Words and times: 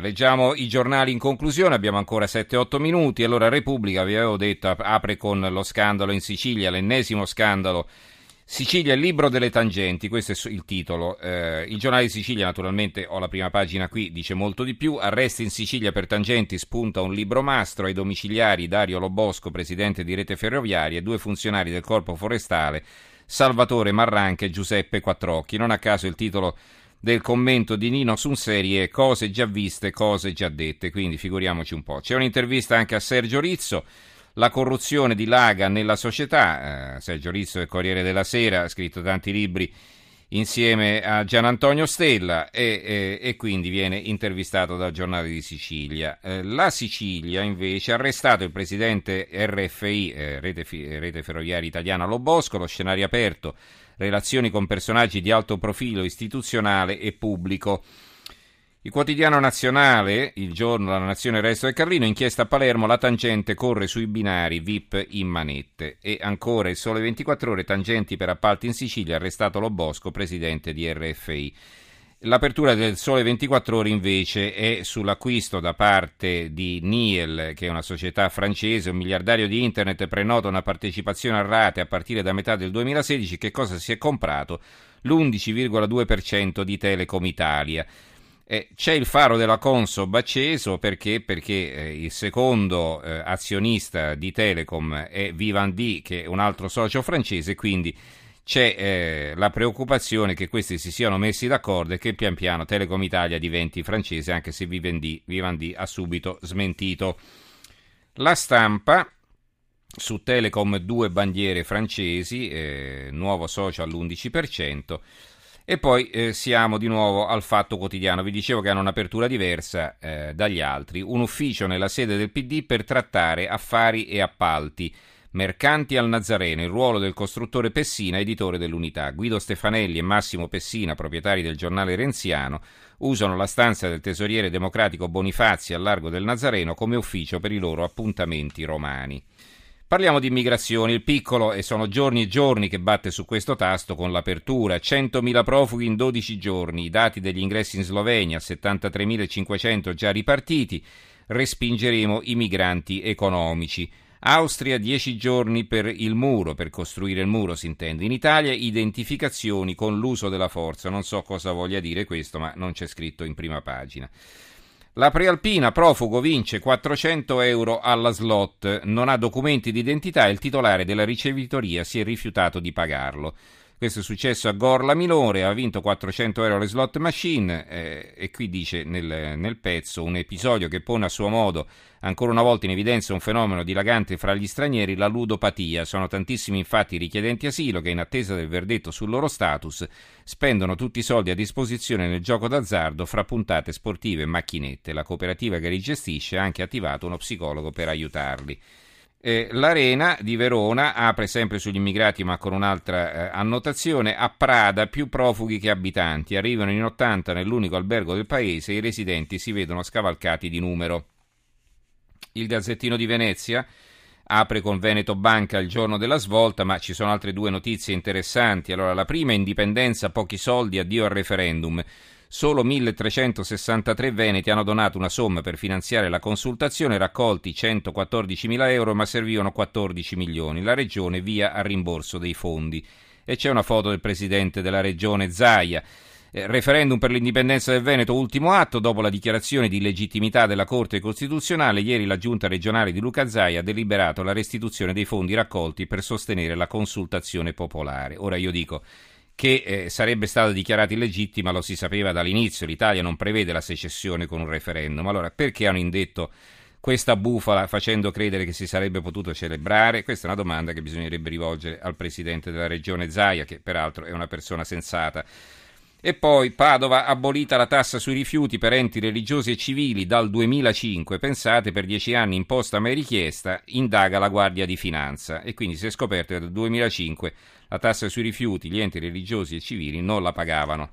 Leggiamo 0.00 0.54
i 0.54 0.66
giornali 0.66 1.12
in 1.12 1.18
conclusione, 1.18 1.74
abbiamo 1.74 1.98
ancora 1.98 2.24
7-8 2.24 2.80
minuti. 2.80 3.22
Allora, 3.22 3.50
Repubblica, 3.50 4.02
vi 4.02 4.16
avevo 4.16 4.38
detto, 4.38 4.68
apre 4.68 5.18
con 5.18 5.40
lo 5.40 5.62
scandalo 5.62 6.10
in 6.12 6.20
Sicilia, 6.22 6.70
l'ennesimo 6.70 7.26
scandalo. 7.26 7.86
Sicilia, 8.42 8.94
il 8.94 9.00
libro 9.00 9.28
delle 9.28 9.50
tangenti, 9.50 10.08
questo 10.08 10.32
è 10.32 10.50
il 10.50 10.64
titolo. 10.64 11.18
Eh, 11.18 11.66
il 11.68 11.78
giornale 11.78 12.04
di 12.04 12.08
Sicilia, 12.08 12.46
naturalmente, 12.46 13.06
ho 13.08 13.18
la 13.18 13.28
prima 13.28 13.50
pagina 13.50 13.88
qui, 13.88 14.10
dice 14.10 14.34
molto 14.34 14.64
di 14.64 14.74
più. 14.74 14.96
Arresti 14.96 15.44
in 15.44 15.50
Sicilia 15.50 15.92
per 15.92 16.06
tangenti, 16.06 16.56
spunta 16.56 17.02
un 17.02 17.12
libro 17.12 17.42
mastro 17.42 17.86
ai 17.86 17.92
domiciliari 17.92 18.68
Dario 18.68 18.98
Lobosco, 18.98 19.50
presidente 19.50 20.02
di 20.02 20.14
Rete 20.14 20.34
Ferroviaria, 20.34 20.98
e 20.98 21.02
due 21.02 21.18
funzionari 21.18 21.70
del 21.70 21.82
Corpo 21.82 22.16
Forestale, 22.16 22.82
Salvatore 23.24 23.92
Marranca 23.92 24.46
e 24.46 24.50
Giuseppe 24.50 25.00
Quattrocchi. 25.00 25.56
Non 25.56 25.70
a 25.70 25.78
caso 25.78 26.08
il 26.08 26.16
titolo 26.16 26.56
del 27.00 27.22
commento 27.22 27.76
di 27.76 27.88
Nino 27.88 28.14
su 28.14 28.34
serie 28.34 28.90
cose 28.90 29.30
già 29.30 29.46
viste, 29.46 29.90
cose 29.90 30.32
già 30.32 30.50
dette, 30.50 30.90
quindi 30.90 31.16
figuriamoci 31.16 31.72
un 31.72 31.82
po'. 31.82 32.00
C'è 32.00 32.14
un'intervista 32.14 32.76
anche 32.76 32.94
a 32.94 33.00
Sergio 33.00 33.40
Rizzo, 33.40 33.84
la 34.34 34.50
corruzione 34.50 35.14
dilaga 35.14 35.68
nella 35.68 35.96
società, 35.96 36.96
eh, 36.96 37.00
Sergio 37.00 37.30
Rizzo 37.30 37.60
è 37.60 37.66
Corriere 37.66 38.02
della 38.02 38.22
Sera, 38.22 38.62
ha 38.62 38.68
scritto 38.68 39.00
tanti 39.02 39.32
libri 39.32 39.72
insieme 40.30 41.02
a 41.02 41.24
Gian 41.24 41.44
Antonio 41.44 41.86
Stella 41.86 42.50
e, 42.50 42.82
e, 42.84 43.18
e, 43.20 43.36
quindi 43.36 43.68
viene 43.68 43.96
intervistato 43.96 44.76
dal 44.76 44.92
giornale 44.92 45.28
di 45.28 45.42
Sicilia. 45.42 46.18
Eh, 46.20 46.42
la 46.42 46.70
Sicilia 46.70 47.42
invece 47.42 47.92
ha 47.92 47.94
arrestato 47.94 48.44
il 48.44 48.50
presidente 48.50 49.28
RFI, 49.30 50.12
eh, 50.12 50.40
Rete, 50.40 50.64
Rete 50.98 51.22
Ferroviaria 51.22 51.68
Italiana 51.68 52.04
Lobosco, 52.04 52.58
lo 52.58 52.66
scenario 52.66 53.04
aperto 53.04 53.54
relazioni 53.96 54.48
con 54.48 54.66
personaggi 54.66 55.20
di 55.20 55.30
alto 55.30 55.58
profilo 55.58 56.02
istituzionale 56.04 56.98
e 56.98 57.12
pubblico. 57.12 57.82
Il 58.82 58.90
quotidiano 58.90 59.38
nazionale, 59.38 60.32
il 60.36 60.54
giorno, 60.54 60.88
la 60.90 60.98
nazione, 60.98 61.42
resto 61.42 61.66
del 61.66 61.74
Carlino, 61.74 62.06
inchiesta 62.06 62.42
a 62.42 62.46
Palermo, 62.46 62.86
la 62.86 62.96
tangente 62.96 63.52
corre 63.52 63.86
sui 63.86 64.06
binari, 64.06 64.60
VIP 64.60 65.04
in 65.10 65.28
manette. 65.28 65.98
E 66.00 66.16
ancora 66.18 66.70
il 66.70 66.76
sole 66.76 67.00
24 67.00 67.50
ore, 67.50 67.64
tangenti 67.64 68.16
per 68.16 68.30
appalti 68.30 68.64
in 68.64 68.72
Sicilia, 68.72 69.16
arrestato 69.16 69.60
Lo 69.60 69.68
Bosco, 69.68 70.10
presidente 70.10 70.72
di 70.72 70.90
RFI. 70.90 71.54
L'apertura 72.20 72.74
del 72.74 72.96
Sole 72.96 73.22
24 73.22 73.76
Ore 73.76 73.90
invece 73.90 74.54
è 74.54 74.82
sull'acquisto 74.82 75.60
da 75.60 75.74
parte 75.74 76.52
di 76.54 76.80
Niel, 76.82 77.52
che 77.54 77.66
è 77.66 77.70
una 77.70 77.82
società 77.82 78.30
francese, 78.30 78.88
un 78.88 78.96
miliardario 78.96 79.46
di 79.46 79.62
internet, 79.62 80.06
prenota 80.06 80.48
una 80.48 80.62
partecipazione 80.62 81.36
a 81.36 81.42
rate 81.42 81.82
a 81.82 81.86
partire 81.86 82.22
da 82.22 82.32
metà 82.32 82.56
del 82.56 82.70
2016. 82.70 83.36
Che 83.36 83.50
cosa 83.50 83.78
si 83.78 83.92
è 83.92 83.98
comprato? 83.98 84.60
L'11,2% 85.02 86.62
di 86.62 86.78
Telecom 86.78 87.24
Italia. 87.26 87.86
Eh, 88.52 88.66
c'è 88.74 88.94
il 88.94 89.06
faro 89.06 89.36
della 89.36 89.58
Consob 89.58 90.12
acceso 90.16 90.78
perché, 90.78 91.20
perché 91.20 91.72
eh, 91.72 92.02
il 92.02 92.10
secondo 92.10 93.00
eh, 93.00 93.22
azionista 93.24 94.16
di 94.16 94.32
Telecom 94.32 94.92
è 95.04 95.32
Vivendi, 95.32 96.02
che 96.02 96.24
è 96.24 96.26
un 96.26 96.40
altro 96.40 96.66
socio 96.66 97.00
francese, 97.00 97.54
quindi 97.54 97.96
c'è 98.42 98.74
eh, 98.76 99.32
la 99.36 99.50
preoccupazione 99.50 100.34
che 100.34 100.48
questi 100.48 100.78
si 100.78 100.90
siano 100.90 101.16
messi 101.16 101.46
d'accordo 101.46 101.94
e 101.94 101.98
che 101.98 102.14
pian 102.14 102.34
piano 102.34 102.64
Telecom 102.64 103.00
Italia 103.04 103.38
diventi 103.38 103.84
francese, 103.84 104.32
anche 104.32 104.50
se 104.50 104.66
Vivendi, 104.66 105.22
Vivendi 105.26 105.72
ha 105.76 105.86
subito 105.86 106.40
smentito. 106.42 107.20
La 108.14 108.34
stampa 108.34 109.08
su 109.86 110.24
Telecom 110.24 110.76
due 110.78 111.08
bandiere 111.08 111.62
francesi, 111.62 112.48
eh, 112.48 113.10
nuovo 113.12 113.46
socio 113.46 113.84
all'11%. 113.84 114.98
E 115.70 115.78
poi 115.78 116.10
eh, 116.10 116.32
siamo 116.32 116.78
di 116.78 116.88
nuovo 116.88 117.28
al 117.28 117.44
fatto 117.44 117.78
quotidiano. 117.78 118.24
Vi 118.24 118.32
dicevo 118.32 118.60
che 118.60 118.70
hanno 118.70 118.80
un'apertura 118.80 119.28
diversa 119.28 119.98
eh, 120.00 120.32
dagli 120.34 120.60
altri. 120.60 121.00
Un 121.00 121.20
ufficio 121.20 121.68
nella 121.68 121.86
sede 121.86 122.16
del 122.16 122.32
PD 122.32 122.64
per 122.64 122.82
trattare 122.84 123.46
affari 123.46 124.06
e 124.06 124.20
appalti. 124.20 124.92
Mercanti 125.30 125.96
al 125.96 126.08
Nazareno, 126.08 126.60
il 126.60 126.70
ruolo 126.70 126.98
del 126.98 127.14
costruttore 127.14 127.70
Pessina, 127.70 128.18
editore 128.18 128.58
dell'Unità. 128.58 129.12
Guido 129.12 129.38
Stefanelli 129.38 129.98
e 129.98 130.02
Massimo 130.02 130.48
Pessina, 130.48 130.96
proprietari 130.96 131.40
del 131.40 131.56
giornale 131.56 131.94
renziano, 131.94 132.62
usano 132.98 133.36
la 133.36 133.46
stanza 133.46 133.88
del 133.88 134.00
tesoriere 134.00 134.50
democratico 134.50 135.06
Bonifazzi 135.06 135.72
al 135.72 135.82
largo 135.82 136.10
del 136.10 136.24
Nazareno 136.24 136.74
come 136.74 136.96
ufficio 136.96 137.38
per 137.38 137.52
i 137.52 137.58
loro 137.58 137.84
appuntamenti 137.84 138.64
romani. 138.64 139.22
Parliamo 139.90 140.20
di 140.20 140.28
immigrazione, 140.28 140.92
il 140.92 141.02
piccolo, 141.02 141.52
e 141.52 141.62
sono 141.62 141.88
giorni 141.88 142.22
e 142.22 142.28
giorni 142.28 142.68
che 142.68 142.78
batte 142.78 143.10
su 143.10 143.24
questo 143.24 143.56
tasto 143.56 143.96
con 143.96 144.12
l'apertura, 144.12 144.76
100.000 144.76 145.42
profughi 145.42 145.86
in 145.86 145.96
12 145.96 146.38
giorni, 146.38 146.84
i 146.84 146.90
dati 146.90 147.18
degli 147.18 147.40
ingressi 147.40 147.76
in 147.76 147.82
Slovenia, 147.82 148.38
73.500 148.38 149.92
già 149.94 150.12
ripartiti, 150.12 150.80
respingeremo 151.26 152.20
i 152.22 152.36
migranti 152.36 153.02
economici. 153.02 153.90
Austria 154.20 154.78
10 154.78 155.16
giorni 155.16 155.64
per 155.64 155.86
il 155.86 156.14
muro, 156.14 156.54
per 156.54 156.70
costruire 156.70 157.22
il 157.22 157.26
muro 157.26 157.56
si 157.56 157.66
intende. 157.66 158.04
In 158.04 158.12
Italia 158.12 158.52
identificazioni 158.52 159.74
con 159.74 159.98
l'uso 159.98 160.28
della 160.28 160.46
forza. 160.46 160.88
Non 160.88 161.02
so 161.02 161.22
cosa 161.22 161.50
voglia 161.50 161.80
dire 161.80 162.04
questo, 162.04 162.38
ma 162.38 162.52
non 162.54 162.70
c'è 162.70 162.86
scritto 162.86 163.24
in 163.24 163.34
prima 163.34 163.60
pagina. 163.60 164.08
La 164.94 165.12
prealpina 165.12 165.70
profugo 165.70 166.20
vince 166.20 166.58
400 166.58 167.42
euro 167.42 167.78
alla 167.78 168.10
slot, 168.10 168.82
non 168.82 169.08
ha 169.08 169.16
documenti 169.16 169.70
di 169.70 169.78
identità 169.78 170.26
e 170.26 170.32
il 170.32 170.40
titolare 170.40 170.84
della 170.84 171.04
ricevitoria 171.04 171.84
si 171.84 172.00
è 172.00 172.04
rifiutato 172.04 172.58
di 172.58 172.72
pagarlo. 172.72 173.36
Questo 173.80 174.00
è 174.00 174.02
successo 174.02 174.46
a 174.50 174.52
Gorla 174.52 174.92
Minore, 174.92 175.42
ha 175.42 175.54
vinto 175.54 175.80
400 175.80 176.42
euro 176.42 176.56
alle 176.56 176.66
slot 176.66 176.98
machine 176.98 177.66
eh, 177.66 178.12
e 178.14 178.30
qui 178.30 178.50
dice 178.50 178.84
nel, 178.84 179.38
nel, 179.38 179.56
pezzo 179.56 180.04
un 180.04 180.16
episodio 180.16 180.68
che 180.68 180.82
pone 180.82 181.06
a 181.06 181.08
suo 181.08 181.28
modo 181.28 181.66
ancora 182.00 182.30
una 182.30 182.42
volta 182.42 182.66
in 182.66 182.72
evidenza 182.72 183.14
un 183.14 183.20
fenomeno 183.20 183.62
dilagante 183.62 184.18
fra 184.18 184.34
gli 184.34 184.46
stranieri, 184.46 184.96
la 184.96 185.06
ludopatia. 185.06 185.86
Sono 185.86 186.08
tantissimi 186.08 186.58
infatti 186.58 186.96
i 186.96 186.98
richiedenti 186.98 187.46
asilo 187.46 187.80
che 187.80 187.88
in 187.88 188.00
attesa 188.00 188.34
del 188.34 188.48
verdetto 188.48 188.90
sul 188.90 189.08
loro 189.08 189.28
status 189.28 189.88
spendono 190.24 190.74
tutti 190.74 190.98
i 190.98 191.02
soldi 191.02 191.30
a 191.30 191.34
disposizione 191.34 192.06
nel 192.06 192.20
gioco 192.20 192.48
d'azzardo 192.48 193.06
fra 193.06 193.24
puntate 193.24 193.72
sportive 193.72 194.24
e 194.24 194.26
macchinette. 194.26 194.92
La 194.92 195.04
cooperativa 195.04 195.58
che 195.58 195.70
li 195.70 195.78
gestisce 195.78 196.36
ha 196.36 196.42
anche 196.42 196.60
attivato 196.60 197.06
uno 197.06 197.16
psicologo 197.16 197.70
per 197.70 197.88
aiutarli. 197.88 198.60
Eh, 199.22 199.48
L'Arena 199.52 200.16
di 200.22 200.34
Verona 200.36 200.94
apre 200.94 201.26
sempre 201.26 201.58
sugli 201.58 201.76
immigrati, 201.76 202.24
ma 202.24 202.38
con 202.38 202.54
un'altra 202.54 203.12
eh, 203.12 203.30
annotazione. 203.32 204.16
A 204.16 204.32
Prada 204.34 204.86
più 204.86 205.10
profughi 205.10 205.58
che 205.58 205.68
abitanti. 205.68 206.36
Arrivano 206.36 206.70
in 206.70 206.82
80 206.82 207.34
nell'unico 207.34 207.76
albergo 207.76 208.14
del 208.14 208.26
paese 208.26 208.72
e 208.72 208.76
i 208.76 208.80
residenti 208.80 209.38
si 209.38 209.52
vedono 209.52 209.82
scavalcati 209.82 210.48
di 210.48 210.58
numero. 210.58 211.06
Il 212.32 212.46
Gazzettino 212.46 212.96
di 212.96 213.04
Venezia 213.04 213.66
apre 214.32 214.60
con 214.62 214.78
Veneto 214.78 215.14
Banca 215.16 215.58
il 215.58 215.68
giorno 215.68 215.98
della 215.98 216.16
svolta, 216.16 216.64
ma 216.64 216.78
ci 216.78 216.94
sono 216.94 217.10
altre 217.10 217.34
due 217.34 217.50
notizie 217.50 217.92
interessanti. 217.92 218.72
Allora, 218.72 218.94
la 218.94 219.04
prima, 219.04 219.34
indipendenza, 219.34 220.08
pochi 220.08 220.38
soldi, 220.38 220.78
addio 220.78 221.04
al 221.04 221.10
referendum. 221.10 221.82
Solo 222.32 222.62
1363 222.62 224.12
veneti 224.12 224.50
hanno 224.50 224.62
donato 224.62 224.96
una 224.96 225.08
somma 225.08 225.40
per 225.40 225.56
finanziare 225.56 226.08
la 226.08 226.20
consultazione, 226.20 226.96
raccolti 226.96 227.52
114 227.52 228.46
mila 228.46 228.70
euro, 228.70 228.94
ma 228.94 229.04
servivano 229.04 229.50
14 229.50 230.14
milioni. 230.14 230.62
La 230.62 230.74
regione 230.74 231.22
via 231.22 231.52
al 231.52 231.64
rimborso 231.64 232.18
dei 232.18 232.32
fondi. 232.32 232.86
E 233.24 233.34
c'è 233.34 233.50
una 233.50 233.64
foto 233.64 233.88
del 233.88 233.98
presidente 233.98 234.62
della 234.62 234.80
regione 234.80 235.32
Zaia. 235.32 235.82
Eh, 236.30 236.46
referendum 236.46 237.00
per 237.00 237.10
l'indipendenza 237.10 237.72
del 237.72 237.82
Veneto, 237.82 238.14
ultimo 238.14 238.52
atto. 238.52 238.78
Dopo 238.78 239.00
la 239.00 239.10
dichiarazione 239.10 239.68
di 239.68 239.80
legittimità 239.80 240.46
della 240.46 240.64
Corte 240.64 241.00
Costituzionale, 241.00 241.80
ieri 241.80 242.06
la 242.06 242.16
giunta 242.16 242.46
regionale 242.46 242.92
di 242.92 243.00
Luca 243.00 243.26
Zaia 243.28 243.58
ha 243.58 243.64
deliberato 243.64 244.22
la 244.22 244.32
restituzione 244.32 244.92
dei 244.92 245.04
fondi 245.04 245.34
raccolti 245.34 245.88
per 245.88 246.00
sostenere 246.00 246.54
la 246.54 246.68
consultazione 246.68 247.54
popolare. 247.54 248.14
Ora 248.16 248.36
io 248.36 248.52
dico 248.52 248.82
che 249.40 249.62
eh, 249.64 249.88
sarebbe 249.88 250.26
stata 250.26 250.52
dichiarata 250.52 250.92
illegittima, 250.92 251.50
lo 251.50 251.62
si 251.62 251.74
sapeva 251.74 252.12
dall'inizio, 252.12 252.66
l'Italia 252.66 253.00
non 253.00 253.16
prevede 253.16 253.54
la 253.54 253.62
secessione 253.62 254.26
con 254.26 254.42
un 254.42 254.46
referendum. 254.46 255.06
Allora 255.06 255.30
perché 255.30 255.66
hanno 255.66 255.78
indetto 255.78 256.30
questa 256.78 257.16
bufala 257.16 257.66
facendo 257.66 258.10
credere 258.10 258.44
che 258.44 258.52
si 258.52 258.66
sarebbe 258.66 259.00
potuto 259.00 259.32
celebrare? 259.32 260.02
Questa 260.02 260.26
è 260.26 260.30
una 260.30 260.42
domanda 260.42 260.74
che 260.74 260.82
bisognerebbe 260.82 261.30
rivolgere 261.30 261.80
al 261.80 261.94
presidente 261.94 262.50
della 262.50 262.66
regione 262.66 263.08
Zaia, 263.08 263.46
che 263.46 263.60
peraltro 263.60 264.04
è 264.04 264.10
una 264.10 264.26
persona 264.26 264.62
sensata. 264.62 265.24
E 266.02 266.14
poi 266.14 266.50
Padova 266.52 267.04
abolita 267.04 267.58
la 267.58 267.66
tassa 267.66 267.98
sui 267.98 268.14
rifiuti 268.14 268.56
per 268.56 268.72
enti 268.72 269.00
religiosi 269.00 269.50
e 269.50 269.56
civili 269.58 270.06
dal 270.06 270.30
2005. 270.30 271.18
Pensate, 271.18 271.72
per 271.72 271.84
dieci 271.84 272.14
anni 272.14 272.36
imposta 272.36 272.78
mai 272.78 272.94
richiesta, 272.94 273.60
indaga 273.66 274.18
la 274.18 274.30
Guardia 274.30 274.64
di 274.64 274.78
Finanza. 274.78 275.42
E 275.42 275.52
quindi 275.52 275.76
si 275.76 275.86
è 275.86 275.90
scoperto 275.90 276.32
che 276.32 276.40
dal 276.40 276.52
2005 276.52 277.34
la 277.68 277.78
tassa 277.78 278.08
sui 278.08 278.22
rifiuti, 278.22 278.70
gli 278.70 278.80
enti 278.80 278.98
religiosi 278.98 279.56
e 279.56 279.60
civili 279.60 280.00
non 280.00 280.22
la 280.22 280.32
pagavano. 280.32 280.90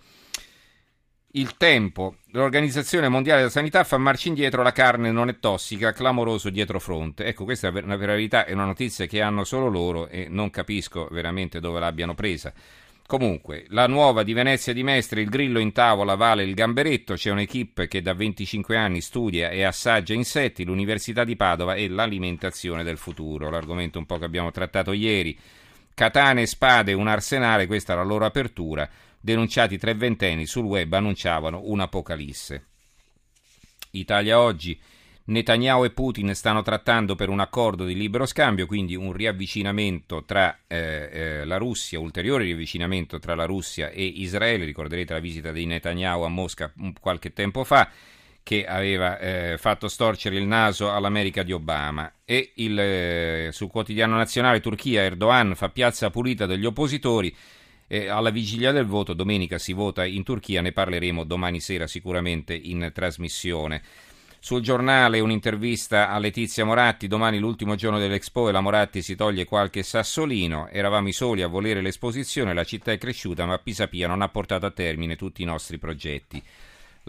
Il 1.31 1.55
tempo. 1.55 2.17
L'Organizzazione 2.31 3.07
Mondiale 3.07 3.39
della 3.39 3.51
Sanità 3.51 3.85
fa 3.85 3.97
marcia 3.97 4.27
indietro, 4.27 4.61
la 4.61 4.73
carne 4.73 5.11
non 5.11 5.29
è 5.29 5.39
tossica, 5.39 5.93
clamoroso 5.93 6.49
dietro 6.49 6.79
fronte. 6.79 7.23
Ecco, 7.23 7.45
questa 7.45 7.69
è 7.69 7.81
una 7.81 7.95
verità, 7.95 8.43
è 8.43 8.51
una 8.51 8.65
notizia 8.65 9.05
che 9.05 9.21
hanno 9.21 9.45
solo 9.45 9.69
loro 9.69 10.09
e 10.09 10.27
non 10.29 10.49
capisco 10.49 11.07
veramente 11.11 11.61
dove 11.61 11.79
l'abbiano 11.79 12.13
presa. 12.13 12.53
Comunque, 13.07 13.63
la 13.69 13.87
nuova 13.87 14.21
di 14.21 14.33
Venezia 14.33 14.73
di 14.73 14.83
Mestre, 14.83 15.21
il 15.21 15.29
grillo 15.29 15.59
in 15.59 15.71
tavola 15.71 16.15
vale 16.15 16.43
il 16.43 16.53
gamberetto, 16.53 17.13
c'è 17.13 17.31
un'equipe 17.31 17.87
che 17.87 18.01
da 18.01 18.13
25 18.13 18.75
anni 18.75 18.99
studia 18.99 19.49
e 19.49 19.63
assaggia 19.63 20.13
insetti, 20.13 20.65
l'Università 20.65 21.23
di 21.23 21.37
Padova 21.37 21.75
e 21.75 21.87
l'alimentazione 21.87 22.83
del 22.83 22.97
futuro, 22.97 23.49
l'argomento 23.49 23.97
un 23.97 24.05
po' 24.05 24.17
che 24.17 24.25
abbiamo 24.25 24.51
trattato 24.51 24.91
ieri. 24.91 25.39
Katane 25.93 26.41
e 26.41 26.47
spade, 26.47 26.91
un 26.91 27.07
arsenale, 27.07 27.65
questa 27.65 27.93
è 27.93 27.95
la 27.95 28.03
loro 28.03 28.25
apertura, 28.25 28.89
denunciati 29.21 29.77
tre 29.77 29.93
ventenni 29.93 30.45
sul 30.45 30.65
web 30.65 30.91
annunciavano 30.91 31.61
un'apocalisse. 31.63 32.65
Italia 33.91 34.41
oggi 34.41 34.77
Netanyahu 35.27 35.83
e 35.83 35.89
Putin 35.89 36.33
stanno 36.33 36.61
trattando 36.61 37.15
per 37.15 37.27
un 37.27 37.41
accordo 37.41 37.83
di 37.83 37.95
libero 37.95 38.25
scambio, 38.25 38.65
quindi 38.65 38.95
un 38.95 39.11
riavvicinamento 39.11 40.23
tra 40.23 40.59
eh, 40.67 41.09
eh, 41.11 41.45
la 41.45 41.57
Russia, 41.57 41.99
ulteriore 41.99 42.45
riavvicinamento 42.45 43.19
tra 43.19 43.35
la 43.35 43.43
Russia 43.43 43.89
e 43.89 44.05
Israele. 44.05 44.63
Ricorderete 44.63 45.11
la 45.11 45.19
visita 45.19 45.51
di 45.51 45.65
Netanyahu 45.65 46.21
a 46.21 46.29
Mosca 46.29 46.71
qualche 47.01 47.33
tempo 47.33 47.65
fa 47.65 47.89
che 48.41 48.65
aveva 48.65 49.19
eh, 49.19 49.57
fatto 49.57 49.89
storcere 49.89 50.37
il 50.37 50.45
naso 50.45 50.93
all'America 50.93 51.43
di 51.43 51.51
Obama. 51.51 52.09
E 52.23 52.53
il, 52.55 52.79
eh, 52.79 53.49
sul 53.51 53.67
quotidiano 53.67 54.15
nazionale 54.15 54.61
Turchia 54.61 55.01
Erdogan 55.01 55.55
fa 55.55 55.67
piazza 55.67 56.09
pulita 56.09 56.45
degli 56.45 56.65
oppositori. 56.65 57.35
Eh, 57.85 58.07
alla 58.07 58.29
vigilia 58.29 58.71
del 58.71 58.85
voto, 58.85 59.11
domenica 59.11 59.57
si 59.57 59.73
vota 59.73 60.05
in 60.05 60.23
Turchia, 60.23 60.61
ne 60.61 60.71
parleremo 60.71 61.25
domani 61.25 61.59
sera 61.59 61.87
sicuramente 61.87 62.55
in 62.55 62.89
trasmissione. 62.93 63.81
Sul 64.39 64.61
giornale 64.61 65.19
un'intervista 65.19 66.09
a 66.09 66.19
Letizia 66.19 66.63
Moratti, 66.63 67.07
domani 67.07 67.39
l'ultimo 67.39 67.75
giorno 67.75 67.99
dell'Expo 67.99 68.47
e 68.47 68.51
la 68.51 68.61
Moratti 68.61 69.01
si 69.01 69.15
toglie 69.15 69.45
qualche 69.45 69.83
sassolino, 69.83 70.69
eravamo 70.69 71.07
i 71.07 71.13
soli 71.13 71.41
a 71.41 71.47
volere 71.47 71.81
l'esposizione, 71.81 72.53
la 72.53 72.63
città 72.63 72.91
è 72.91 72.97
cresciuta 72.97 73.45
ma 73.45 73.57
Pisapia 73.57 74.07
non 74.07 74.21
ha 74.21 74.29
portato 74.29 74.65
a 74.65 74.71
termine 74.71 75.15
tutti 75.15 75.41
i 75.41 75.45
nostri 75.45 75.79
progetti. 75.79 76.41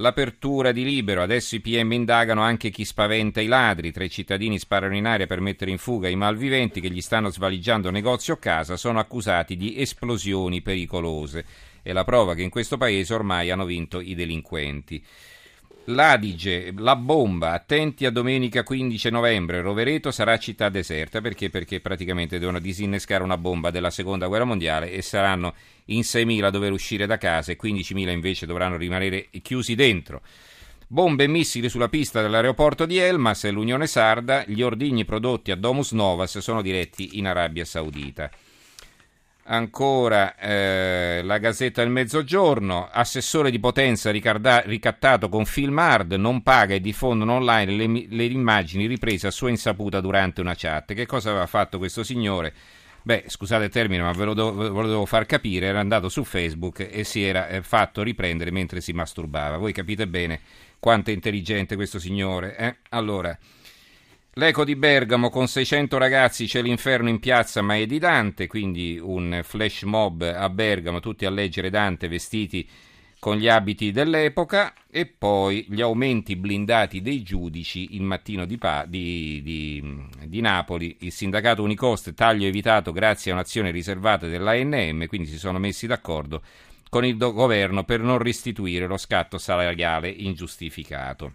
L'apertura 0.01 0.71
di 0.71 0.85
Libero, 0.85 1.23
adesso 1.23 1.57
i 1.57 1.61
PM 1.61 1.91
indagano 1.93 2.41
anche 2.43 2.71
chi 2.71 2.85
spaventa 2.85 3.41
i 3.41 3.47
ladri, 3.47 3.91
tre 3.91 4.09
cittadini 4.09 4.59
sparano 4.59 4.97
in 4.97 5.07
aria 5.07 5.27
per 5.27 5.41
mettere 5.41 5.73
in 5.73 5.79
fuga 5.79 6.09
i 6.09 6.15
malviventi 6.15 6.81
che 6.81 6.89
gli 6.89 7.01
stanno 7.01 7.31
svaligiando 7.31 7.91
negozio 7.91 8.35
o 8.35 8.37
casa, 8.39 8.77
sono 8.77 9.01
accusati 9.01 9.57
di 9.57 9.81
esplosioni 9.81 10.63
pericolose. 10.63 11.45
È 11.83 11.93
la 11.93 12.05
prova 12.05 12.35
che 12.35 12.43
in 12.43 12.51
questo 12.51 12.77
paese 12.77 13.13
ormai 13.13 13.51
hanno 13.51 13.65
vinto 13.65 14.01
i 14.01 14.15
delinquenti. 14.15 15.05
L'Adige, 15.91 16.75
la 16.77 16.97
bomba, 16.97 17.53
attenti 17.53 18.05
a 18.05 18.11
domenica 18.11 18.63
15 18.63 19.09
novembre, 19.09 19.63
Rovereto 19.63 20.11
sarà 20.11 20.37
città 20.37 20.69
deserta 20.69 21.23
perché? 21.23 21.49
perché 21.49 21.81
praticamente 21.81 22.39
devono 22.39 22.59
disinnescare 22.59 23.23
una 23.23 23.39
bomba 23.39 23.71
della 23.71 23.89
seconda 23.89 24.27
guerra 24.27 24.45
mondiale 24.45 24.93
e 24.93 25.01
saranno 25.01 25.55
in 25.87 26.01
6.000 26.01 26.45
a 26.45 26.51
dover 26.51 26.73
uscire 26.73 27.07
da 27.07 27.17
casa 27.17 27.53
e 27.53 27.59
15.000 27.59 28.11
invece 28.11 28.45
dovranno 28.45 28.77
rimanere 28.77 29.31
chiusi 29.41 29.75
dentro. 29.75 30.21
Bombe 30.87 31.25
e 31.25 31.29
missili 31.29 31.71
sulla 31.71 31.89
pista 31.89 32.21
dell'aeroporto 32.21 32.85
di 32.85 32.99
Elmas 32.99 33.45
e 33.45 33.51
l'Unione 33.51 33.87
Sarda, 33.87 34.45
gli 34.47 34.61
ordigni 34.61 35.07
prodotti 35.07 35.53
a 35.53 35.57
Domus 35.57 35.93
Novas 35.93 36.37
sono 36.37 36.61
diretti 36.61 37.17
in 37.19 37.27
Arabia 37.27 37.65
Saudita. 37.65 38.31
Ancora 39.51 40.37
eh, 40.37 41.23
la 41.25 41.39
Gazzetta 41.39 41.81
del 41.81 41.91
Mezzogiorno, 41.91 42.87
assessore 42.93 43.51
di 43.51 43.59
Potenza 43.59 44.11
ricarda- 44.11 44.61
ricattato 44.61 45.31
con 45.31 45.47
film 45.47 45.79
hard, 45.79 46.13
non 46.13 46.43
paga 46.43 46.75
e 46.75 46.81
diffondono 46.81 47.37
online 47.37 47.73
le, 47.73 48.07
le, 48.11 48.25
immagini 48.25 48.85
riprese 48.85 49.27
a 49.27 49.31
sua 49.31 49.49
insaputa 49.49 50.03
durante 50.03 50.43
una 50.43 50.55
chat. 50.55 50.93
Che 50.93 51.07
cosa 51.07 51.31
aveva 51.31 51.47
fatto 51.47 51.79
questo 51.79 52.05
signore? 52.05 52.53
Beh, 53.01 53.25
scusate 53.27 53.65
il 53.65 53.71
termine, 53.71 54.03
ma 54.03 54.13
ve 54.13 54.25
lo, 54.27 54.35
do- 54.35 54.53
ve 54.55 54.69
lo 54.69 54.87
devo 54.87 55.07
far 55.07 55.25
capire, 55.25 55.65
era 55.65 55.81
andato 55.81 56.11
su 56.11 56.25
Facebook 56.25 56.87
e 56.91 57.03
si 57.05 57.25
era 57.25 57.49
eh, 57.49 57.63
fatto 57.63 58.03
riprendere 58.03 58.51
mentre 58.51 58.83
si 58.83 58.93
masturbava. 58.93 59.57
Voi 59.57 59.73
capite 59.73 60.07
bene 60.07 60.41
quanto 60.79 61.09
è 61.09 61.15
intelligente 61.15 61.75
questo 61.75 61.99
signore. 61.99 62.55
Eh? 62.55 62.77
Allora... 62.91 63.37
L'eco 64.39 64.65
di 64.65 64.77
Bergamo 64.77 65.31
con 65.31 65.49
600 65.49 65.99
ragazzi 65.99 66.47
c'è 66.47 66.63
l'inferno 66.63 67.09
in 67.09 67.19
piazza 67.19 67.61
ma 67.61 67.75
è 67.75 67.87
di 67.87 67.99
Dante, 67.99 68.47
quindi 68.47 68.97
un 68.97 69.41
flash 69.43 69.83
mob 69.83 70.23
a 70.23 70.49
Bergamo, 70.49 71.01
tutti 71.01 71.27
a 71.27 71.31
leggere 71.31 71.71
Dante 71.71 72.07
vestiti 72.07 72.65
con 73.19 73.37
gli 73.37 73.49
abiti 73.49 73.91
dell'epoca 73.91 74.75
e 74.89 75.07
poi 75.07 75.67
gli 75.69 75.81
aumenti 75.81 76.37
blindati 76.37 77.03
dei 77.03 77.25
giudici 77.25 77.97
il 77.97 78.03
mattino 78.03 78.45
di, 78.45 78.59
pa- 78.59 78.85
di, 78.87 79.41
di, 79.43 80.07
di 80.25 80.41
Napoli, 80.41 80.99
il 81.01 81.11
sindacato 81.11 81.65
Unicost 81.65 82.15
taglio 82.15 82.47
evitato 82.47 82.93
grazie 82.93 83.33
a 83.33 83.35
un'azione 83.35 83.73
riservata 83.73 84.29
dell'ANM, 84.29 85.07
quindi 85.09 85.27
si 85.27 85.37
sono 85.37 85.59
messi 85.59 85.89
d'accordo 85.89 86.43
con 86.89 87.05
il 87.05 87.17
do- 87.17 87.33
governo 87.33 87.83
per 87.83 88.03
non 88.03 88.19
restituire 88.19 88.87
lo 88.87 88.99
scatto 88.99 89.37
salariale 89.37 90.09
ingiustificato 90.09 91.33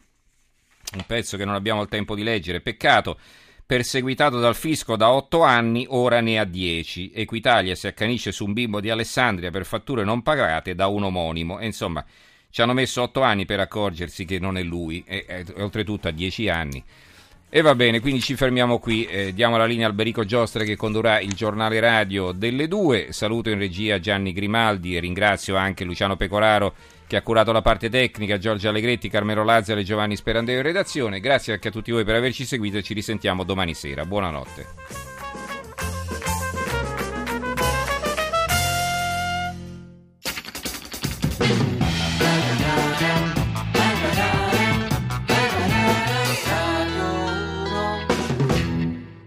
un 0.95 1.03
pezzo 1.05 1.37
che 1.37 1.45
non 1.45 1.55
abbiamo 1.55 1.81
il 1.81 1.87
tempo 1.87 2.15
di 2.15 2.23
leggere, 2.23 2.61
peccato, 2.61 3.17
perseguitato 3.65 4.39
dal 4.39 4.55
fisco 4.55 4.95
da 4.95 5.11
otto 5.11 5.41
anni, 5.41 5.85
ora 5.89 6.21
ne 6.21 6.39
ha 6.39 6.45
dieci. 6.45 7.11
Equitalia 7.13 7.75
si 7.75 7.87
accanisce 7.87 8.31
su 8.31 8.45
un 8.45 8.53
bimbo 8.53 8.79
di 8.79 8.89
Alessandria 8.89 9.51
per 9.51 9.65
fatture 9.65 10.03
non 10.03 10.21
pagate 10.21 10.75
da 10.75 10.87
un 10.87 11.03
omonimo. 11.03 11.59
E 11.59 11.65
insomma, 11.65 12.03
ci 12.49 12.61
hanno 12.61 12.73
messo 12.73 13.01
otto 13.01 13.21
anni 13.21 13.45
per 13.45 13.59
accorgersi 13.59 14.25
che 14.25 14.39
non 14.39 14.57
è 14.57 14.63
lui, 14.63 15.03
e, 15.07 15.25
e, 15.27 15.45
oltretutto 15.57 16.07
a 16.07 16.11
dieci 16.11 16.49
anni. 16.49 16.83
E 17.55 17.61
va 17.61 17.75
bene, 17.75 17.99
quindi 17.99 18.19
ci 18.19 18.35
fermiamo 18.35 18.79
qui, 18.79 19.05
eh, 19.05 19.31
diamo 19.31 19.57
la 19.57 19.65
linea 19.65 19.85
al 19.85 19.93
Berico 19.93 20.25
Giostre 20.25 20.65
che 20.65 20.75
condurrà 20.75 21.19
il 21.19 21.33
giornale 21.33 21.79
radio 21.79 22.31
delle 22.31 22.67
due. 22.67 23.11
Saluto 23.11 23.51
in 23.51 23.59
regia 23.59 23.99
Gianni 23.99 24.33
Grimaldi 24.33 24.95
e 24.95 24.99
ringrazio 24.99 25.55
anche 25.55 25.83
Luciano 25.83 26.15
Pecoraro 26.15 26.73
che 27.07 27.15
ha 27.15 27.21
curato 27.21 27.51
la 27.51 27.61
parte 27.61 27.89
tecnica, 27.89 28.37
Giorgio 28.37 28.69
Allegretti, 28.69 29.09
Carmelo 29.09 29.43
Lazzaro 29.43 29.79
e 29.79 29.83
Giovanni 29.83 30.15
Sperandeo 30.15 30.57
in 30.57 30.63
redazione. 30.63 31.19
Grazie 31.19 31.53
anche 31.53 31.67
a 31.67 31.71
tutti 31.71 31.91
voi 31.91 32.03
per 32.03 32.15
averci 32.15 32.45
seguito 32.45 32.77
e 32.77 32.83
ci 32.83 32.93
risentiamo 32.93 33.43
domani 33.43 33.73
sera. 33.73 34.05
Buonanotte. 34.05 35.12